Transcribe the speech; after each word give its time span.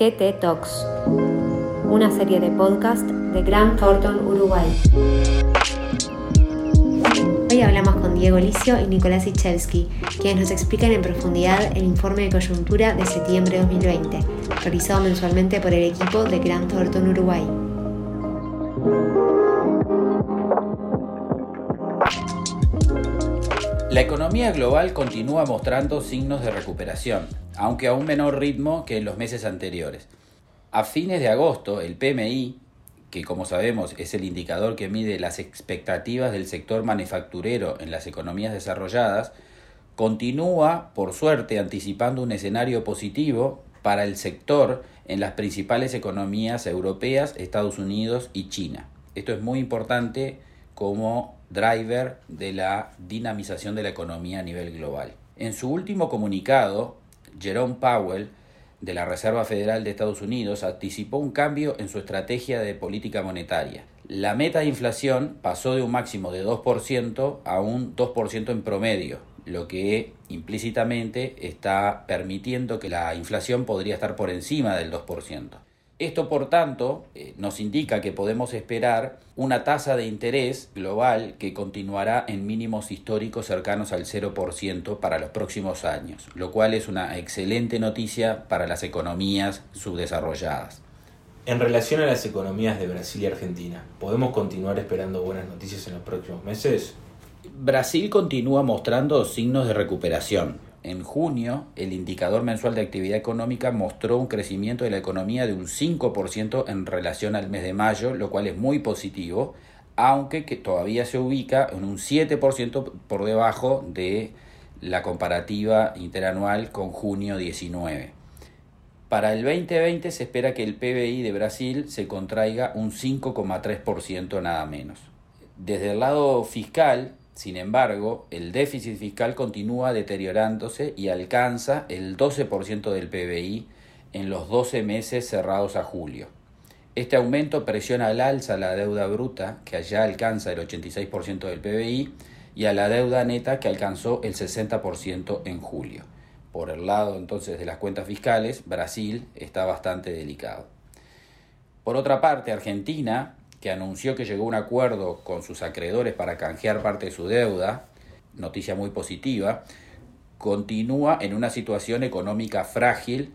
GT 0.00 0.40
Talks, 0.40 0.86
una 1.84 2.10
serie 2.10 2.40
de 2.40 2.50
podcast 2.50 3.02
de 3.02 3.42
Grant 3.42 3.78
Thornton 3.78 4.26
Uruguay. 4.26 4.64
Hoy 7.50 7.60
hablamos 7.60 7.96
con 7.96 8.14
Diego 8.14 8.38
Licio 8.38 8.80
y 8.80 8.86
Nicolás 8.86 9.26
Ichelski, 9.26 9.88
quienes 10.18 10.40
nos 10.40 10.50
explican 10.52 10.92
en 10.92 11.02
profundidad 11.02 11.76
el 11.76 11.84
informe 11.84 12.22
de 12.22 12.30
coyuntura 12.30 12.94
de 12.94 13.04
septiembre 13.04 13.58
de 13.58 13.62
2020, 13.64 14.20
realizado 14.62 15.02
mensualmente 15.02 15.60
por 15.60 15.74
el 15.74 15.92
equipo 15.92 16.24
de 16.24 16.38
Grant 16.38 16.72
Thornton 16.72 17.08
Uruguay. 17.10 17.46
La 23.90 24.00
economía 24.00 24.50
global 24.52 24.94
continúa 24.94 25.44
mostrando 25.44 26.00
signos 26.00 26.40
de 26.40 26.52
recuperación, 26.52 27.26
aunque 27.60 27.88
a 27.88 27.92
un 27.92 28.06
menor 28.06 28.38
ritmo 28.38 28.86
que 28.86 28.96
en 28.96 29.04
los 29.04 29.18
meses 29.18 29.44
anteriores. 29.44 30.08
A 30.70 30.82
fines 30.82 31.20
de 31.20 31.28
agosto, 31.28 31.82
el 31.82 31.94
PMI, 31.94 32.58
que 33.10 33.22
como 33.22 33.44
sabemos 33.44 33.94
es 33.98 34.14
el 34.14 34.24
indicador 34.24 34.76
que 34.76 34.88
mide 34.88 35.20
las 35.20 35.38
expectativas 35.38 36.32
del 36.32 36.46
sector 36.46 36.84
manufacturero 36.84 37.78
en 37.78 37.90
las 37.90 38.06
economías 38.06 38.54
desarrolladas, 38.54 39.32
continúa, 39.94 40.92
por 40.94 41.12
suerte, 41.12 41.58
anticipando 41.58 42.22
un 42.22 42.32
escenario 42.32 42.82
positivo 42.82 43.62
para 43.82 44.04
el 44.04 44.16
sector 44.16 44.82
en 45.06 45.20
las 45.20 45.32
principales 45.32 45.92
economías 45.92 46.66
europeas, 46.66 47.34
Estados 47.36 47.78
Unidos 47.78 48.30
y 48.32 48.48
China. 48.48 48.88
Esto 49.14 49.34
es 49.34 49.42
muy 49.42 49.58
importante 49.58 50.38
como 50.74 51.36
driver 51.50 52.20
de 52.28 52.54
la 52.54 52.92
dinamización 52.96 53.74
de 53.74 53.82
la 53.82 53.90
economía 53.90 54.38
a 54.38 54.44
nivel 54.44 54.72
global. 54.72 55.12
En 55.36 55.52
su 55.52 55.70
último 55.70 56.08
comunicado, 56.08 56.99
Jerome 57.38 57.74
Powell, 57.74 58.30
de 58.80 58.94
la 58.94 59.04
Reserva 59.04 59.44
Federal 59.44 59.84
de 59.84 59.90
Estados 59.90 60.22
Unidos, 60.22 60.64
anticipó 60.64 61.18
un 61.18 61.32
cambio 61.32 61.76
en 61.78 61.88
su 61.88 61.98
estrategia 61.98 62.60
de 62.60 62.74
política 62.74 63.22
monetaria. 63.22 63.84
La 64.08 64.34
meta 64.34 64.60
de 64.60 64.66
inflación 64.66 65.36
pasó 65.42 65.74
de 65.74 65.82
un 65.82 65.90
máximo 65.90 66.32
de 66.32 66.44
2% 66.44 67.38
a 67.44 67.60
un 67.60 67.94
2% 67.94 68.50
en 68.50 68.62
promedio, 68.62 69.18
lo 69.44 69.68
que 69.68 70.14
implícitamente 70.28 71.36
está 71.46 72.04
permitiendo 72.06 72.78
que 72.78 72.88
la 72.88 73.14
inflación 73.14 73.64
podría 73.64 73.94
estar 73.94 74.16
por 74.16 74.30
encima 74.30 74.76
del 74.76 74.90
2%. 74.90 75.50
Esto, 76.00 76.30
por 76.30 76.48
tanto, 76.48 77.04
eh, 77.14 77.34
nos 77.36 77.60
indica 77.60 78.00
que 78.00 78.10
podemos 78.10 78.54
esperar 78.54 79.20
una 79.36 79.64
tasa 79.64 79.96
de 79.96 80.06
interés 80.06 80.70
global 80.74 81.34
que 81.38 81.52
continuará 81.52 82.24
en 82.26 82.46
mínimos 82.46 82.90
históricos 82.90 83.44
cercanos 83.44 83.92
al 83.92 84.06
0% 84.06 84.98
para 84.98 85.18
los 85.18 85.28
próximos 85.28 85.84
años, 85.84 86.26
lo 86.34 86.52
cual 86.52 86.72
es 86.72 86.88
una 86.88 87.18
excelente 87.18 87.78
noticia 87.78 88.48
para 88.48 88.66
las 88.66 88.82
economías 88.82 89.62
subdesarrolladas. 89.72 90.80
En 91.44 91.60
relación 91.60 92.00
a 92.00 92.06
las 92.06 92.24
economías 92.24 92.78
de 92.78 92.86
Brasil 92.86 93.22
y 93.22 93.26
Argentina, 93.26 93.84
¿podemos 93.98 94.30
continuar 94.30 94.78
esperando 94.78 95.22
buenas 95.22 95.46
noticias 95.48 95.86
en 95.86 95.94
los 95.94 96.02
próximos 96.02 96.42
meses? 96.44 96.94
Brasil 97.58 98.08
continúa 98.08 98.62
mostrando 98.62 99.26
signos 99.26 99.66
de 99.66 99.74
recuperación, 99.74 100.69
en 100.82 101.02
junio, 101.02 101.66
el 101.76 101.92
indicador 101.92 102.42
mensual 102.42 102.74
de 102.74 102.80
actividad 102.80 103.18
económica 103.18 103.70
mostró 103.70 104.16
un 104.16 104.28
crecimiento 104.28 104.84
de 104.84 104.90
la 104.90 104.96
economía 104.96 105.46
de 105.46 105.52
un 105.52 105.66
5% 105.66 106.64
en 106.68 106.86
relación 106.86 107.36
al 107.36 107.50
mes 107.50 107.62
de 107.62 107.74
mayo, 107.74 108.14
lo 108.14 108.30
cual 108.30 108.46
es 108.46 108.56
muy 108.56 108.78
positivo, 108.78 109.54
aunque 109.96 110.46
que 110.46 110.56
todavía 110.56 111.04
se 111.04 111.18
ubica 111.18 111.68
en 111.70 111.84
un 111.84 111.98
7% 111.98 112.92
por 113.06 113.24
debajo 113.24 113.84
de 113.88 114.32
la 114.80 115.02
comparativa 115.02 115.92
interanual 115.96 116.70
con 116.70 116.90
junio 116.90 117.36
19. 117.36 118.12
Para 119.10 119.34
el 119.34 119.42
2020 119.42 120.10
se 120.10 120.22
espera 120.22 120.54
que 120.54 120.62
el 120.62 120.76
PBI 120.76 121.22
de 121.22 121.32
Brasil 121.32 121.90
se 121.90 122.06
contraiga 122.08 122.72
un 122.74 122.92
5,3% 122.92 124.40
nada 124.40 124.64
menos. 124.64 124.98
Desde 125.58 125.90
el 125.90 126.00
lado 126.00 126.44
fiscal, 126.44 127.16
sin 127.40 127.56
embargo, 127.56 128.26
el 128.30 128.52
déficit 128.52 128.98
fiscal 128.98 129.34
continúa 129.34 129.94
deteriorándose 129.94 130.92
y 130.94 131.08
alcanza 131.08 131.86
el 131.88 132.18
12% 132.18 132.90
del 132.90 133.08
PBI 133.08 133.66
en 134.12 134.28
los 134.28 134.50
12 134.50 134.82
meses 134.82 135.26
cerrados 135.26 135.74
a 135.74 135.82
julio. 135.82 136.28
Este 136.96 137.16
aumento 137.16 137.64
presiona 137.64 138.08
al 138.08 138.20
alza 138.20 138.58
la 138.58 138.76
deuda 138.76 139.06
bruta, 139.06 139.60
que 139.64 139.78
allá 139.78 140.04
alcanza 140.04 140.52
el 140.52 140.58
86% 140.68 141.48
del 141.48 141.60
PBI, 141.60 142.12
y 142.54 142.66
a 142.66 142.74
la 142.74 142.90
deuda 142.90 143.24
neta, 143.24 143.58
que 143.58 143.68
alcanzó 143.68 144.20
el 144.22 144.34
60% 144.34 145.40
en 145.46 145.62
julio. 145.62 146.04
Por 146.52 146.68
el 146.68 146.84
lado 146.84 147.16
entonces 147.16 147.58
de 147.58 147.64
las 147.64 147.78
cuentas 147.78 148.06
fiscales, 148.06 148.64
Brasil 148.66 149.26
está 149.34 149.64
bastante 149.64 150.12
delicado. 150.12 150.66
Por 151.84 151.96
otra 151.96 152.20
parte, 152.20 152.52
Argentina 152.52 153.36
que 153.60 153.70
anunció 153.70 154.14
que 154.14 154.24
llegó 154.24 154.44
a 154.44 154.48
un 154.48 154.54
acuerdo 154.54 155.20
con 155.22 155.42
sus 155.42 155.62
acreedores 155.62 156.14
para 156.14 156.38
canjear 156.38 156.82
parte 156.82 157.06
de 157.06 157.12
su 157.12 157.28
deuda, 157.28 157.86
noticia 158.34 158.74
muy 158.74 158.90
positiva, 158.90 159.64
continúa 160.38 161.18
en 161.20 161.34
una 161.34 161.50
situación 161.50 162.02
económica 162.02 162.64
frágil, 162.64 163.34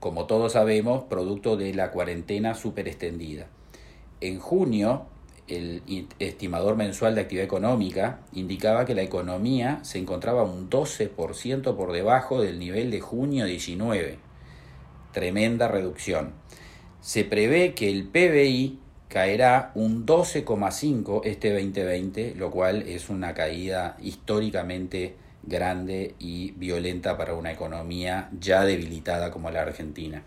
como 0.00 0.26
todos 0.26 0.52
sabemos, 0.52 1.04
producto 1.04 1.56
de 1.56 1.74
la 1.74 1.90
cuarentena 1.90 2.54
super 2.54 2.88
extendida. 2.88 3.46
En 4.20 4.38
junio, 4.38 5.06
el 5.48 5.82
estimador 6.18 6.76
mensual 6.76 7.14
de 7.14 7.22
actividad 7.22 7.44
económica 7.44 8.20
indicaba 8.32 8.84
que 8.84 8.94
la 8.94 9.02
economía 9.02 9.80
se 9.82 9.98
encontraba 9.98 10.42
un 10.42 10.70
12% 10.70 11.76
por 11.76 11.92
debajo 11.92 12.40
del 12.40 12.58
nivel 12.58 12.90
de 12.90 13.00
junio 13.00 13.44
19. 13.44 14.18
Tremenda 15.12 15.68
reducción. 15.68 16.32
Se 17.00 17.24
prevé 17.24 17.74
que 17.74 17.90
el 17.90 18.04
PBI 18.06 18.78
caerá 19.08 19.72
un 19.74 20.06
12,5 20.06 21.22
este 21.24 21.52
2020, 21.52 22.34
lo 22.36 22.50
cual 22.50 22.82
es 22.82 23.08
una 23.08 23.34
caída 23.34 23.96
históricamente 24.00 25.16
grande 25.42 26.14
y 26.18 26.52
violenta 26.52 27.16
para 27.16 27.34
una 27.34 27.52
economía 27.52 28.28
ya 28.38 28.64
debilitada 28.64 29.30
como 29.30 29.50
la 29.50 29.62
Argentina. 29.62 30.22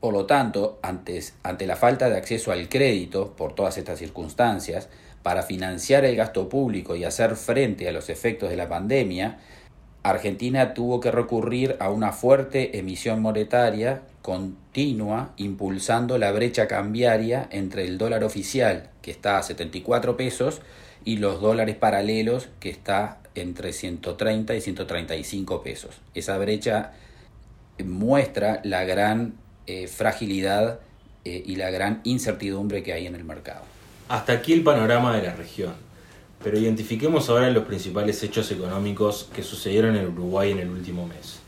Por 0.00 0.12
lo 0.12 0.26
tanto, 0.26 0.78
antes, 0.82 1.34
ante 1.42 1.66
la 1.66 1.76
falta 1.76 2.08
de 2.08 2.16
acceso 2.16 2.52
al 2.52 2.68
crédito 2.68 3.34
por 3.36 3.54
todas 3.54 3.78
estas 3.78 3.98
circunstancias, 3.98 4.88
para 5.22 5.42
financiar 5.42 6.04
el 6.04 6.16
gasto 6.16 6.50
público 6.50 6.96
y 6.96 7.04
hacer 7.04 7.36
frente 7.36 7.88
a 7.88 7.92
los 7.92 8.10
efectos 8.10 8.50
de 8.50 8.56
la 8.56 8.68
pandemia, 8.68 9.38
Argentina 10.04 10.74
tuvo 10.74 11.00
que 11.00 11.10
recurrir 11.10 11.76
a 11.80 11.88
una 11.88 12.12
fuerte 12.12 12.78
emisión 12.78 13.22
monetaria 13.22 14.02
continua 14.20 15.32
impulsando 15.38 16.18
la 16.18 16.30
brecha 16.30 16.68
cambiaria 16.68 17.48
entre 17.50 17.84
el 17.86 17.96
dólar 17.96 18.22
oficial, 18.22 18.90
que 19.00 19.10
está 19.10 19.38
a 19.38 19.42
74 19.42 20.16
pesos, 20.16 20.60
y 21.06 21.16
los 21.16 21.40
dólares 21.40 21.76
paralelos, 21.76 22.48
que 22.60 22.68
está 22.68 23.18
entre 23.34 23.72
130 23.72 24.54
y 24.54 24.60
135 24.60 25.62
pesos. 25.62 25.96
Esa 26.14 26.36
brecha 26.36 26.92
muestra 27.82 28.60
la 28.62 28.84
gran 28.84 29.34
eh, 29.66 29.86
fragilidad 29.86 30.80
eh, 31.24 31.42
y 31.46 31.56
la 31.56 31.70
gran 31.70 32.02
incertidumbre 32.04 32.82
que 32.82 32.92
hay 32.92 33.06
en 33.06 33.14
el 33.14 33.24
mercado. 33.24 33.62
Hasta 34.10 34.34
aquí 34.34 34.52
el 34.52 34.62
panorama 34.62 35.16
de 35.16 35.22
la 35.22 35.34
región. 35.34 35.74
Pero 36.44 36.58
identifiquemos 36.58 37.30
ahora 37.30 37.50
los 37.50 37.64
principales 37.64 38.22
hechos 38.22 38.52
económicos 38.52 39.30
que 39.34 39.42
sucedieron 39.42 39.96
en 39.96 40.08
Uruguay 40.08 40.50
en 40.50 40.58
el 40.58 40.68
último 40.68 41.06
mes. 41.06 41.40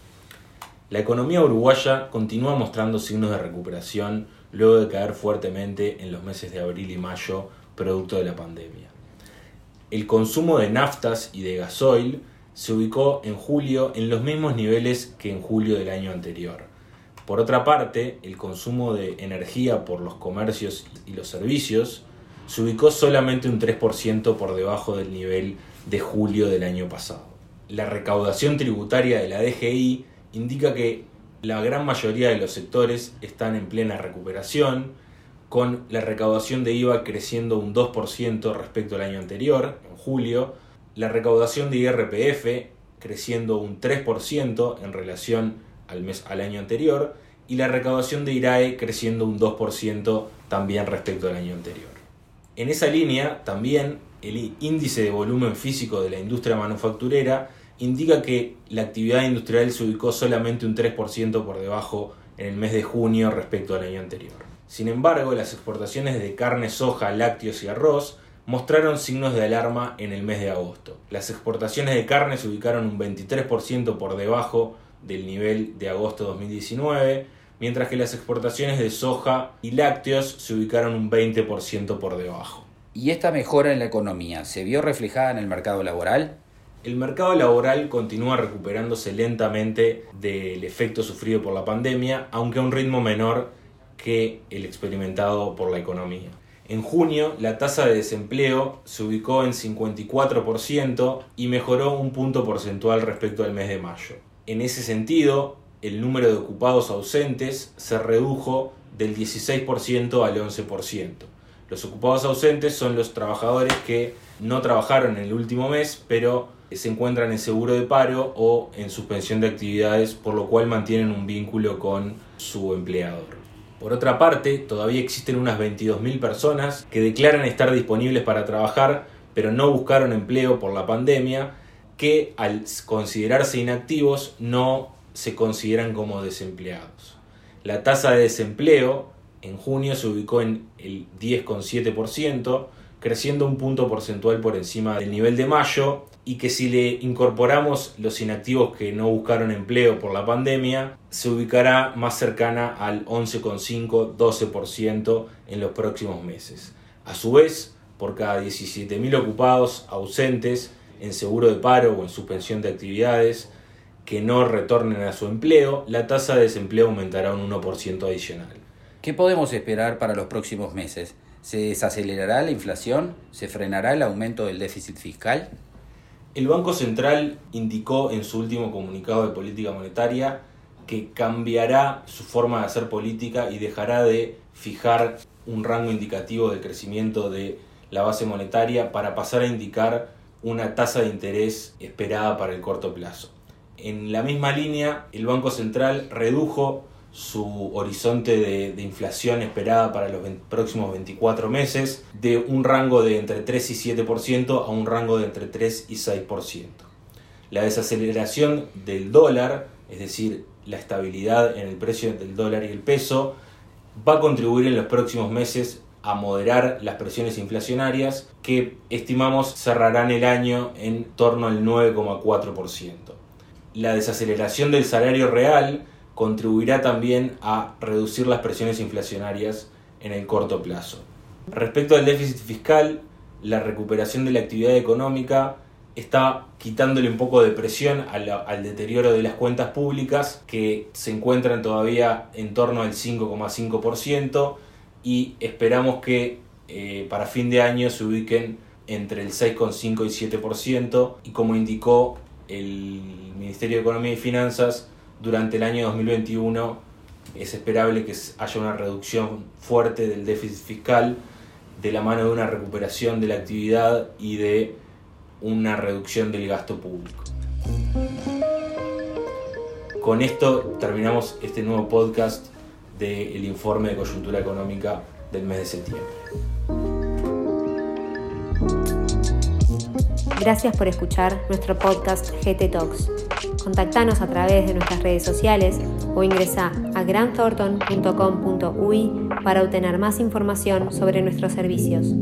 La 0.88 1.00
economía 1.00 1.42
uruguaya 1.42 2.08
continúa 2.10 2.56
mostrando 2.56 2.98
signos 2.98 3.30
de 3.30 3.36
recuperación 3.36 4.26
luego 4.52 4.80
de 4.80 4.88
caer 4.88 5.12
fuertemente 5.12 6.02
en 6.02 6.12
los 6.12 6.22
meses 6.22 6.50
de 6.50 6.60
abril 6.60 6.90
y 6.90 6.96
mayo 6.96 7.50
producto 7.74 8.16
de 8.16 8.24
la 8.24 8.34
pandemia. 8.34 8.88
El 9.90 10.06
consumo 10.06 10.58
de 10.58 10.70
naftas 10.70 11.28
y 11.34 11.42
de 11.42 11.56
gasoil 11.56 12.22
se 12.54 12.72
ubicó 12.72 13.20
en 13.22 13.34
julio 13.34 13.92
en 13.94 14.08
los 14.08 14.22
mismos 14.22 14.56
niveles 14.56 15.14
que 15.18 15.30
en 15.30 15.42
julio 15.42 15.76
del 15.76 15.90
año 15.90 16.10
anterior. 16.10 16.62
Por 17.26 17.38
otra 17.38 17.64
parte, 17.64 18.18
el 18.22 18.38
consumo 18.38 18.94
de 18.94 19.16
energía 19.18 19.84
por 19.84 20.00
los 20.00 20.14
comercios 20.14 20.86
y 21.04 21.12
los 21.12 21.28
servicios 21.28 22.04
se 22.46 22.62
ubicó 22.62 22.90
solamente 22.90 23.48
un 23.48 23.60
3% 23.60 24.36
por 24.36 24.54
debajo 24.54 24.96
del 24.96 25.12
nivel 25.12 25.56
de 25.86 26.00
julio 26.00 26.48
del 26.48 26.62
año 26.62 26.88
pasado. 26.88 27.24
La 27.68 27.86
recaudación 27.86 28.56
tributaria 28.56 29.20
de 29.20 29.28
la 29.28 29.42
DGI 29.42 30.04
indica 30.32 30.74
que 30.74 31.04
la 31.42 31.60
gran 31.62 31.84
mayoría 31.84 32.28
de 32.28 32.38
los 32.38 32.52
sectores 32.52 33.14
están 33.20 33.56
en 33.56 33.66
plena 33.66 33.96
recuperación, 33.96 34.92
con 35.48 35.84
la 35.90 36.00
recaudación 36.00 36.64
de 36.64 36.72
IVA 36.72 37.04
creciendo 37.04 37.58
un 37.58 37.74
2% 37.74 38.54
respecto 38.54 38.96
al 38.96 39.02
año 39.02 39.18
anterior, 39.18 39.78
en 39.88 39.96
julio, 39.96 40.54
la 40.94 41.08
recaudación 41.08 41.70
de 41.70 41.78
IRPF 41.78 42.70
creciendo 42.98 43.58
un 43.58 43.80
3% 43.80 44.82
en 44.82 44.92
relación 44.92 45.54
al, 45.88 46.02
mes, 46.02 46.24
al 46.28 46.40
año 46.40 46.58
anterior, 46.58 47.14
y 47.48 47.56
la 47.56 47.68
recaudación 47.68 48.24
de 48.24 48.32
IRAE 48.32 48.76
creciendo 48.76 49.24
un 49.24 49.38
2% 49.38 50.26
también 50.48 50.86
respecto 50.86 51.28
al 51.28 51.36
año 51.36 51.54
anterior. 51.54 51.95
En 52.56 52.70
esa 52.70 52.86
línea, 52.86 53.44
también 53.44 53.98
el 54.22 54.54
índice 54.60 55.02
de 55.02 55.10
volumen 55.10 55.56
físico 55.56 56.00
de 56.00 56.08
la 56.08 56.18
industria 56.18 56.56
manufacturera 56.56 57.50
indica 57.78 58.22
que 58.22 58.56
la 58.70 58.82
actividad 58.82 59.24
industrial 59.24 59.70
se 59.70 59.84
ubicó 59.84 60.10
solamente 60.10 60.64
un 60.64 60.74
3% 60.74 61.44
por 61.44 61.60
debajo 61.60 62.14
en 62.38 62.46
el 62.46 62.56
mes 62.56 62.72
de 62.72 62.82
junio 62.82 63.30
respecto 63.30 63.74
al 63.74 63.84
año 63.84 64.00
anterior. 64.00 64.32
Sin 64.66 64.88
embargo, 64.88 65.34
las 65.34 65.52
exportaciones 65.52 66.18
de 66.18 66.34
carne, 66.34 66.70
soja, 66.70 67.10
lácteos 67.10 67.62
y 67.62 67.68
arroz 67.68 68.18
mostraron 68.46 68.98
signos 68.98 69.34
de 69.34 69.44
alarma 69.44 69.94
en 69.98 70.14
el 70.14 70.22
mes 70.22 70.40
de 70.40 70.50
agosto. 70.50 70.96
Las 71.10 71.28
exportaciones 71.28 71.94
de 71.94 72.06
carne 72.06 72.38
se 72.38 72.48
ubicaron 72.48 72.86
un 72.86 72.98
23% 72.98 73.98
por 73.98 74.16
debajo 74.16 74.76
del 75.06 75.26
nivel 75.26 75.78
de 75.78 75.90
agosto 75.90 76.24
de 76.24 76.30
2019, 76.30 77.26
mientras 77.60 77.88
que 77.88 77.96
las 77.96 78.14
exportaciones 78.14 78.78
de 78.78 78.90
soja 78.90 79.52
y 79.62 79.72
lácteos 79.72 80.36
se 80.38 80.54
ubicaron 80.54 80.94
un 80.94 81.10
20% 81.10 81.98
por 81.98 82.16
debajo. 82.16 82.64
¿Y 82.94 83.10
esta 83.10 83.30
mejora 83.30 83.72
en 83.72 83.78
la 83.78 83.84
economía 83.84 84.44
se 84.44 84.64
vio 84.64 84.80
reflejada 84.82 85.30
en 85.30 85.38
el 85.38 85.46
mercado 85.46 85.82
laboral? 85.82 86.38
El 86.82 86.96
mercado 86.96 87.34
laboral 87.34 87.88
continúa 87.88 88.36
recuperándose 88.36 89.12
lentamente 89.12 90.04
del 90.20 90.62
efecto 90.64 91.02
sufrido 91.02 91.42
por 91.42 91.52
la 91.52 91.64
pandemia, 91.64 92.28
aunque 92.30 92.58
a 92.58 92.62
un 92.62 92.72
ritmo 92.72 93.00
menor 93.00 93.50
que 93.96 94.42
el 94.50 94.64
experimentado 94.64 95.56
por 95.56 95.70
la 95.70 95.78
economía. 95.78 96.30
En 96.68 96.82
junio, 96.82 97.34
la 97.38 97.58
tasa 97.58 97.86
de 97.86 97.94
desempleo 97.94 98.80
se 98.84 99.02
ubicó 99.02 99.44
en 99.44 99.52
54% 99.52 101.24
y 101.36 101.48
mejoró 101.48 101.98
un 101.98 102.12
punto 102.12 102.44
porcentual 102.44 103.02
respecto 103.02 103.44
al 103.44 103.52
mes 103.52 103.68
de 103.68 103.78
mayo. 103.78 104.16
En 104.46 104.60
ese 104.60 104.82
sentido, 104.82 105.58
el 105.82 106.00
número 106.00 106.28
de 106.28 106.34
ocupados 106.34 106.90
ausentes 106.90 107.72
se 107.76 107.98
redujo 107.98 108.72
del 108.96 109.16
16% 109.16 110.24
al 110.24 110.36
11%. 110.38 111.12
Los 111.68 111.84
ocupados 111.84 112.24
ausentes 112.24 112.76
son 112.76 112.96
los 112.96 113.12
trabajadores 113.12 113.74
que 113.86 114.14
no 114.40 114.60
trabajaron 114.62 115.16
en 115.16 115.24
el 115.24 115.32
último 115.32 115.68
mes, 115.68 116.02
pero 116.06 116.48
se 116.70 116.88
encuentran 116.88 117.32
en 117.32 117.38
seguro 117.38 117.74
de 117.74 117.82
paro 117.82 118.32
o 118.36 118.70
en 118.76 118.90
suspensión 118.90 119.40
de 119.40 119.48
actividades, 119.48 120.14
por 120.14 120.34
lo 120.34 120.46
cual 120.46 120.66
mantienen 120.66 121.10
un 121.10 121.26
vínculo 121.26 121.78
con 121.78 122.14
su 122.36 122.74
empleador. 122.74 123.36
Por 123.78 123.92
otra 123.92 124.18
parte, 124.18 124.58
todavía 124.58 125.00
existen 125.00 125.36
unas 125.36 125.58
22.000 125.58 126.18
personas 126.18 126.86
que 126.90 127.00
declaran 127.00 127.44
estar 127.44 127.70
disponibles 127.72 128.22
para 128.22 128.44
trabajar, 128.44 129.06
pero 129.34 129.52
no 129.52 129.70
buscaron 129.70 130.12
empleo 130.12 130.58
por 130.58 130.72
la 130.72 130.86
pandemia, 130.86 131.54
que 131.96 132.34
al 132.36 132.64
considerarse 132.84 133.58
inactivos 133.58 134.34
no 134.38 134.95
se 135.16 135.34
consideran 135.34 135.92
como 135.94 136.22
desempleados. 136.22 137.16
La 137.64 137.82
tasa 137.82 138.10
de 138.10 138.18
desempleo 138.18 139.08
en 139.40 139.56
junio 139.56 139.96
se 139.96 140.08
ubicó 140.08 140.42
en 140.42 140.68
el 140.76 141.06
10,7%, 141.18 142.66
creciendo 143.00 143.46
un 143.46 143.56
punto 143.56 143.88
porcentual 143.88 144.42
por 144.42 144.56
encima 144.56 144.98
del 144.98 145.10
nivel 145.10 145.38
de 145.38 145.46
mayo 145.46 146.04
y 146.26 146.36
que 146.36 146.50
si 146.50 146.68
le 146.68 146.98
incorporamos 147.00 147.94
los 147.96 148.20
inactivos 148.20 148.76
que 148.76 148.92
no 148.92 149.08
buscaron 149.08 149.52
empleo 149.52 149.98
por 149.98 150.12
la 150.12 150.26
pandemia, 150.26 150.98
se 151.08 151.30
ubicará 151.30 151.94
más 151.96 152.18
cercana 152.18 152.76
al 152.78 153.06
11,5-12% 153.06 155.28
en 155.46 155.60
los 155.60 155.70
próximos 155.70 156.22
meses. 156.22 156.74
A 157.06 157.14
su 157.14 157.32
vez, 157.32 157.74
por 157.96 158.16
cada 158.16 158.42
17.000 158.42 159.18
ocupados 159.18 159.86
ausentes 159.88 160.72
en 161.00 161.14
seguro 161.14 161.48
de 161.48 161.54
paro 161.54 161.94
o 161.94 162.02
en 162.02 162.10
suspensión 162.10 162.60
de 162.60 162.68
actividades 162.68 163.48
que 164.06 164.22
no 164.22 164.46
retornen 164.46 165.02
a 165.02 165.12
su 165.12 165.26
empleo, 165.26 165.84
la 165.88 166.06
tasa 166.06 166.36
de 166.36 166.42
desempleo 166.42 166.86
aumentará 166.86 167.34
un 167.34 167.50
1% 167.50 168.04
adicional. 168.04 168.56
¿Qué 169.02 169.12
podemos 169.12 169.52
esperar 169.52 169.98
para 169.98 170.14
los 170.14 170.26
próximos 170.26 170.74
meses? 170.74 171.16
¿Se 171.42 171.58
desacelerará 171.58 172.40
la 172.42 172.52
inflación? 172.52 173.14
¿Se 173.32 173.48
frenará 173.48 173.92
el 173.94 174.02
aumento 174.02 174.46
del 174.46 174.60
déficit 174.60 174.96
fiscal? 174.96 175.50
El 176.36 176.46
Banco 176.46 176.72
Central 176.72 177.38
indicó 177.52 178.12
en 178.12 178.22
su 178.22 178.38
último 178.38 178.70
comunicado 178.70 179.26
de 179.26 179.34
política 179.34 179.72
monetaria 179.72 180.42
que 180.86 181.10
cambiará 181.12 182.04
su 182.06 182.22
forma 182.22 182.60
de 182.60 182.66
hacer 182.66 182.88
política 182.88 183.50
y 183.50 183.58
dejará 183.58 184.04
de 184.04 184.38
fijar 184.52 185.18
un 185.46 185.64
rango 185.64 185.90
indicativo 185.90 186.50
de 186.50 186.60
crecimiento 186.60 187.28
de 187.28 187.58
la 187.90 188.02
base 188.02 188.24
monetaria 188.24 188.92
para 188.92 189.16
pasar 189.16 189.42
a 189.42 189.46
indicar 189.46 190.10
una 190.42 190.76
tasa 190.76 191.00
de 191.00 191.08
interés 191.08 191.74
esperada 191.80 192.36
para 192.36 192.54
el 192.54 192.60
corto 192.60 192.94
plazo. 192.94 193.35
En 193.78 194.12
la 194.12 194.22
misma 194.22 194.52
línea, 194.52 195.06
el 195.12 195.26
Banco 195.26 195.50
Central 195.50 196.08
redujo 196.10 196.84
su 197.12 197.74
horizonte 197.74 198.36
de, 198.36 198.82
inflación 198.82 199.40
esperada 199.40 199.92
para 199.92 200.08
los 200.08 200.20
próximos 200.50 200.92
24 200.92 201.48
meses 201.48 202.04
de 202.12 202.36
un 202.36 202.62
rango 202.62 203.02
de 203.02 203.18
entre 203.18 203.40
3 203.40 203.70
y 203.70 203.94
7% 203.94 204.50
a 204.50 204.68
un 204.68 204.84
rango 204.86 205.18
de 205.18 205.24
entre 205.24 205.46
3 205.46 205.86
y 205.88 205.94
6%. 205.94 206.66
La 207.50 207.62
desaceleración 207.62 208.66
del 208.84 209.12
dólar, 209.12 209.68
es 209.88 209.98
decir, 209.98 210.44
la 210.66 210.76
estabilidad 210.76 211.56
en 211.56 211.68
el 211.68 211.76
precio 211.76 212.12
del 212.12 212.36
dólar 212.36 212.64
y 212.64 212.68
el 212.68 212.80
peso, 212.80 213.36
va 214.06 214.14
a 214.14 214.20
contribuir 214.20 214.66
en 214.66 214.76
los 214.76 214.86
próximos 214.86 215.30
meses 215.30 215.82
a 216.02 216.14
moderar 216.14 216.78
las 216.82 216.96
presiones 216.96 217.38
inflacionarias 217.38 218.28
que 218.42 218.76
estimamos 218.90 219.54
cerrarán 219.54 220.10
el 220.10 220.24
año 220.24 220.72
en 220.76 221.04
torno 221.04 221.46
al 221.46 221.64
9,4%. 221.64 223.05
La 223.76 223.94
desaceleración 223.94 224.70
del 224.70 224.86
salario 224.86 225.30
real 225.30 225.84
contribuirá 226.14 226.80
también 226.80 227.36
a 227.42 227.74
reducir 227.78 228.26
las 228.26 228.40
presiones 228.40 228.80
inflacionarias 228.80 229.68
en 230.00 230.12
el 230.12 230.26
corto 230.26 230.62
plazo. 230.62 231.04
Respecto 231.46 231.94
al 231.94 232.06
déficit 232.06 232.38
fiscal, 232.38 233.02
la 233.42 233.60
recuperación 233.60 234.24
de 234.24 234.30
la 234.30 234.40
actividad 234.40 234.74
económica 234.74 235.56
está 235.94 236.46
quitándole 236.56 237.10
un 237.10 237.18
poco 237.18 237.42
de 237.42 237.50
presión 237.50 238.06
al, 238.10 238.62
deterioro 238.62 239.12
de 239.12 239.22
las 239.22 239.34
cuentas 239.34 239.72
públicas 239.72 240.42
que 240.46 240.88
se 240.94 241.10
encuentran 241.10 241.60
todavía 241.60 242.30
en 242.32 242.54
torno 242.54 242.80
al 242.80 242.92
5,5% 242.92 244.56
y 245.04 245.34
esperamos 245.38 245.96
que 245.96 246.38
eh, 246.68 247.06
para 247.10 247.26
fin 247.26 247.50
de 247.50 247.60
año 247.60 247.90
se 247.90 248.04
ubiquen 248.04 248.56
entre 248.86 249.20
el 249.20 249.32
6,5 249.32 250.06
y 250.06 250.28
7% 250.30 251.16
y 251.24 251.30
como 251.32 251.54
indicó 251.54 252.16
el 252.48 253.00
Ministerio 253.38 253.78
de 253.78 253.82
Economía 253.82 254.12
y 254.12 254.16
Finanzas, 254.16 254.88
durante 255.20 255.56
el 255.56 255.62
año 255.62 255.86
2021 255.86 256.78
es 257.34 257.54
esperable 257.54 258.04
que 258.04 258.14
haya 258.38 258.60
una 258.60 258.76
reducción 258.76 259.44
fuerte 259.58 260.08
del 260.08 260.24
déficit 260.24 260.64
fiscal 260.64 261.16
de 261.82 261.92
la 261.92 262.02
mano 262.02 262.24
de 262.24 262.30
una 262.30 262.46
recuperación 262.46 263.20
de 263.20 263.26
la 263.26 263.34
actividad 263.34 264.08
y 264.18 264.36
de 264.36 264.74
una 265.42 265.76
reducción 265.76 266.32
del 266.32 266.48
gasto 266.48 266.78
público. 266.80 267.24
Con 270.00 270.22
esto 270.22 270.76
terminamos 270.78 271.38
este 271.42 271.62
nuevo 271.62 271.88
podcast 271.88 272.46
del 272.98 273.44
informe 273.44 273.90
de 273.90 273.96
coyuntura 273.96 274.38
económica 274.38 275.02
del 275.32 275.42
mes 275.42 275.58
de 275.58 275.66
septiembre. 275.66 276.85
Gracias 280.40 280.76
por 280.76 280.88
escuchar 280.88 281.40
nuestro 281.48 281.78
podcast 281.78 282.32
GT 282.44 282.68
Talks. 282.70 283.08
Contactanos 283.62 284.20
a 284.20 284.26
través 284.26 284.66
de 284.66 284.74
nuestras 284.74 285.02
redes 285.02 285.24
sociales 285.24 285.80
o 286.14 286.22
ingresa 286.22 286.70
a 286.94 287.02
grandthornton.com.ui 287.02 289.30
para 289.42 289.62
obtener 289.62 289.96
más 289.98 290.20
información 290.20 290.92
sobre 290.92 291.22
nuestros 291.22 291.52
servicios. 291.52 292.14